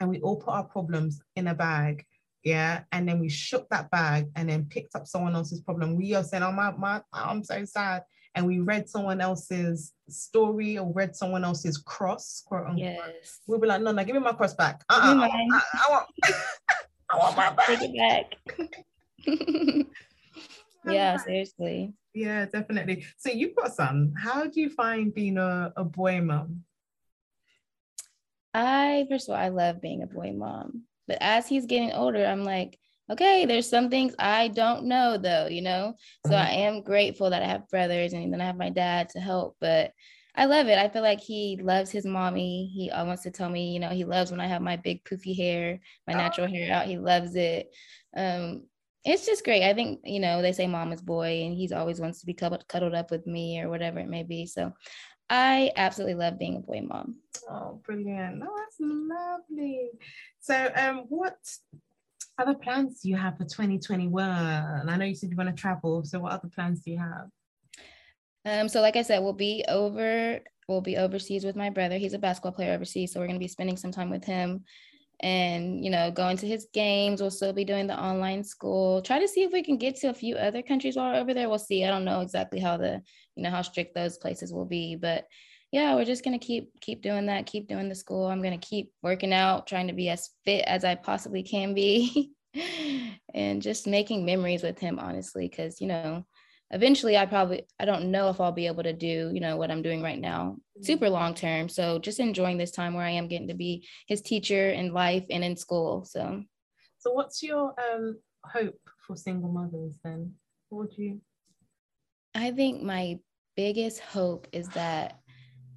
[0.00, 2.04] and we all put our problems in a bag
[2.42, 6.14] yeah and then we shook that bag and then picked up someone else's problem we
[6.14, 8.02] are saying oh my, my i'm so sad
[8.34, 13.40] and we read someone else's story or read someone else's cross quote unquote Yes.
[13.46, 15.30] we'll be like no no give me my cross back uh-uh, mine.
[15.30, 16.06] I, I want
[17.10, 19.86] I want my Take it back.
[20.86, 21.94] Yeah, seriously.
[22.12, 23.06] Yeah, definitely.
[23.16, 24.14] So you've got a son.
[24.16, 26.64] How do you find being a, a boy mom?
[28.54, 30.84] I first of all, I love being a boy mom.
[31.06, 32.78] But as he's getting older, I'm like,
[33.10, 35.94] okay, there's some things I don't know though, you know?
[36.26, 36.46] So mm-hmm.
[36.46, 39.56] I am grateful that I have brothers and then I have my dad to help.
[39.60, 39.92] But
[40.36, 40.78] I love it.
[40.78, 42.70] I feel like he loves his mommy.
[42.74, 45.36] He wants to tell me, you know, he loves when I have my big poofy
[45.36, 46.16] hair, my oh.
[46.16, 46.86] natural hair out.
[46.86, 47.68] He loves it.
[48.16, 48.64] Um,
[49.04, 49.62] it's just great.
[49.62, 52.94] I think, you know, they say mama's boy and he's always wants to be cuddled
[52.94, 54.46] up with me or whatever it may be.
[54.46, 54.72] So
[55.30, 57.16] I absolutely love being a boy mom.
[57.50, 58.42] Oh, brilliant.
[58.44, 59.90] Oh, that's lovely.
[60.40, 61.36] So um what
[62.38, 64.22] other plans do you have for 2021?
[64.22, 66.04] I know you said you want to travel.
[66.04, 67.28] So what other plans do you have?
[68.44, 71.96] Um, so like I said, we'll be over, we'll be overseas with my brother.
[71.96, 73.12] He's a basketball player overseas.
[73.12, 74.64] So we're gonna be spending some time with him
[75.20, 77.20] and you know going to his games.
[77.20, 79.02] We'll still be doing the online school.
[79.02, 81.34] Try to see if we can get to a few other countries while we're over
[81.34, 81.48] there.
[81.48, 81.84] We'll see.
[81.84, 83.02] I don't know exactly how the
[83.36, 85.26] you know how strict those places will be but
[85.72, 88.26] yeah we're just going to keep keep doing that keep doing the school.
[88.26, 91.74] I'm going to keep working out trying to be as fit as i possibly can
[91.74, 92.32] be
[93.34, 96.24] and just making memories with him honestly because you know
[96.70, 99.70] eventually I probably I don't know if I'll be able to do, you know, what
[99.70, 101.68] I'm doing right now super long term.
[101.68, 105.24] So just enjoying this time where I am getting to be his teacher in life
[105.30, 106.04] and in school.
[106.04, 106.42] So
[106.98, 110.34] So what's your um hope for single mothers then?
[110.68, 111.20] What would you
[112.34, 113.20] I think my
[113.56, 115.20] biggest hope is that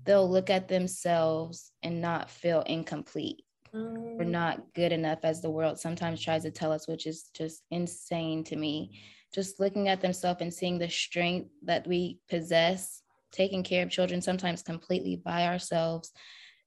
[0.05, 3.43] they'll look at themselves and not feel incomplete
[3.77, 4.19] mm.
[4.19, 7.63] or not good enough as the world sometimes tries to tell us, which is just
[7.71, 8.99] insane to me
[9.33, 14.21] just looking at themselves and seeing the strength that we possess, taking care of children
[14.21, 16.11] sometimes completely by ourselves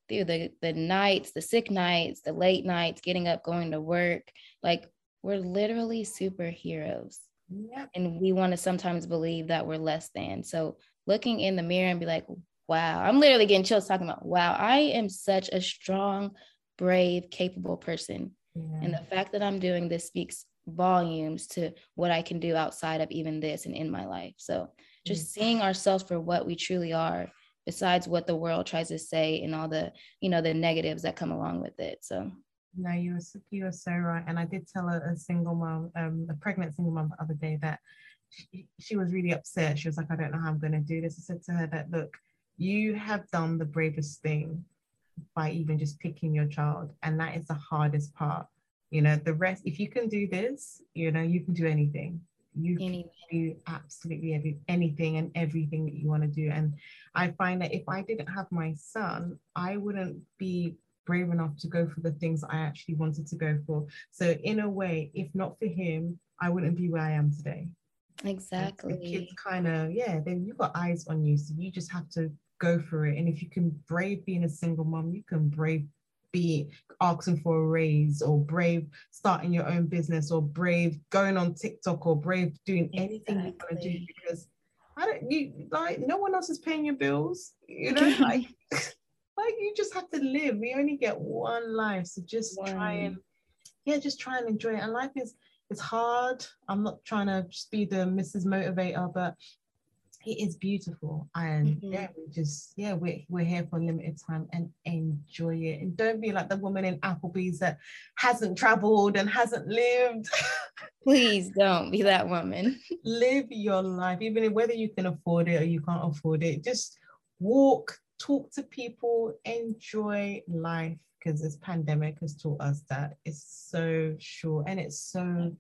[0.09, 4.31] through the, the nights, the sick nights, the late nights, getting up, going to work.
[4.63, 4.87] Like
[5.23, 7.17] we're literally superheroes.
[7.49, 7.91] Yep.
[7.95, 10.45] And we want to sometimes believe that we're less than.
[10.45, 12.27] So looking in the mirror and be like,
[12.69, 16.37] wow, I'm literally getting chills talking about, wow, I am such a strong,
[16.81, 18.31] brave, capable person.
[18.55, 18.81] Yeah.
[18.83, 23.03] And the fact that I'm doing this speaks volumes to what I can do outside
[23.03, 24.33] of even this and in my life.
[24.39, 24.71] So
[25.07, 25.29] just mm.
[25.29, 27.31] seeing ourselves for what we truly are,
[27.67, 31.17] besides what the world tries to say and all the, you know, the negatives that
[31.17, 31.99] come along with it.
[32.01, 32.31] So
[32.75, 34.25] no, you were you were so right.
[34.27, 37.35] And I did tell a, a single mom, um, a pregnant single mom the other
[37.35, 37.79] day that
[38.31, 39.79] she, she was really upset.
[39.79, 41.19] She was like, I don't know how I'm gonna do this.
[41.19, 42.17] I said to her that look,
[42.57, 44.65] you have done the bravest thing
[45.35, 46.93] by even just picking your child.
[47.03, 48.47] And that is the hardest part.
[48.91, 52.21] You know the rest if you can do this you know you can do anything.
[52.55, 53.11] You anything.
[53.31, 56.51] can do absolutely every, anything and everything that you want to do.
[56.51, 56.75] And
[57.15, 60.75] i find that if i didn't have my son i wouldn't be
[61.07, 63.87] brave enough to go for the things i actually wanted to go for.
[64.11, 67.69] So in a way if not for him i wouldn't be where i am today.
[68.25, 71.39] Exactly the kids kind of yeah then you've got eyes on you.
[71.39, 74.49] So you just have to go for it and if you can brave being a
[74.49, 75.85] single mom you can brave
[76.33, 76.71] be
[77.01, 82.07] asking for a raise or brave starting your own business or brave going on TikTok
[82.07, 83.49] or brave doing anything exactly.
[83.49, 84.47] you want to do because
[84.97, 89.55] I don't you like no one else is paying your bills, you know, like like
[89.59, 90.59] you just have to live.
[90.59, 92.07] We only get one life.
[92.07, 92.73] So just one.
[92.73, 93.17] try and
[93.87, 94.83] yeah, just try and enjoy it.
[94.83, 95.35] And life is
[95.71, 96.45] it's hard.
[96.69, 98.45] I'm not trying to just be the Mrs.
[98.45, 99.37] Motivator, but
[100.27, 101.93] it is beautiful and mm-hmm.
[101.95, 105.81] yeah we just yeah we're, we're here for a limited time and enjoy it.
[105.81, 107.79] And don't be like the woman in applebee's that
[108.17, 110.29] hasn't traveled and hasn't lived.
[111.03, 112.79] Please don't be that woman.
[113.05, 116.65] Live your life even whether you can afford it or you can't afford it.
[116.65, 116.99] Just
[117.39, 123.17] walk talk to people enjoy life because this pandemic has taught us that.
[123.25, 125.53] It's so short and it's so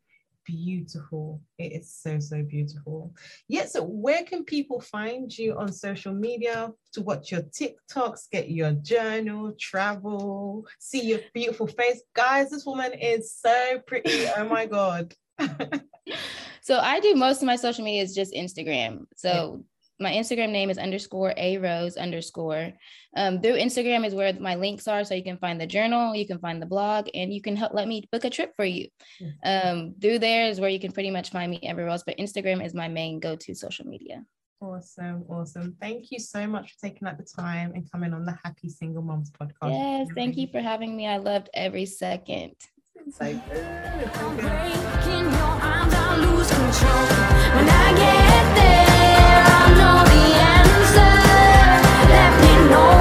[0.51, 1.41] beautiful.
[1.59, 3.15] It is so, so beautiful.
[3.49, 8.51] Yeah, so where can people find you on social media to watch your TikToks, get
[8.51, 12.03] your journal, travel, see your beautiful face?
[12.15, 14.27] Guys, this woman is so pretty.
[14.37, 15.15] Oh my God.
[16.61, 19.05] so I do most of my social media is just Instagram.
[19.17, 19.65] So
[20.01, 22.73] my Instagram name is underscore a rose underscore.
[23.17, 26.27] Um, through Instagram is where my links are, so you can find the journal, you
[26.27, 28.88] can find the blog, and you can help let me book a trip for you.
[29.44, 32.65] Um, through there is where you can pretty much find me everywhere else, but Instagram
[32.65, 34.25] is my main go-to social media.
[34.63, 35.77] Awesome, awesome.
[35.81, 39.03] Thank you so much for taking out the time and coming on the Happy Single
[39.03, 39.73] Moms podcast.
[39.73, 41.07] Yes, thank you for having me.
[41.07, 42.53] I loved every second.
[43.11, 44.11] So good.
[44.15, 44.90] So good
[49.79, 50.25] know the
[50.56, 51.12] answer.
[52.12, 53.00] Let me know.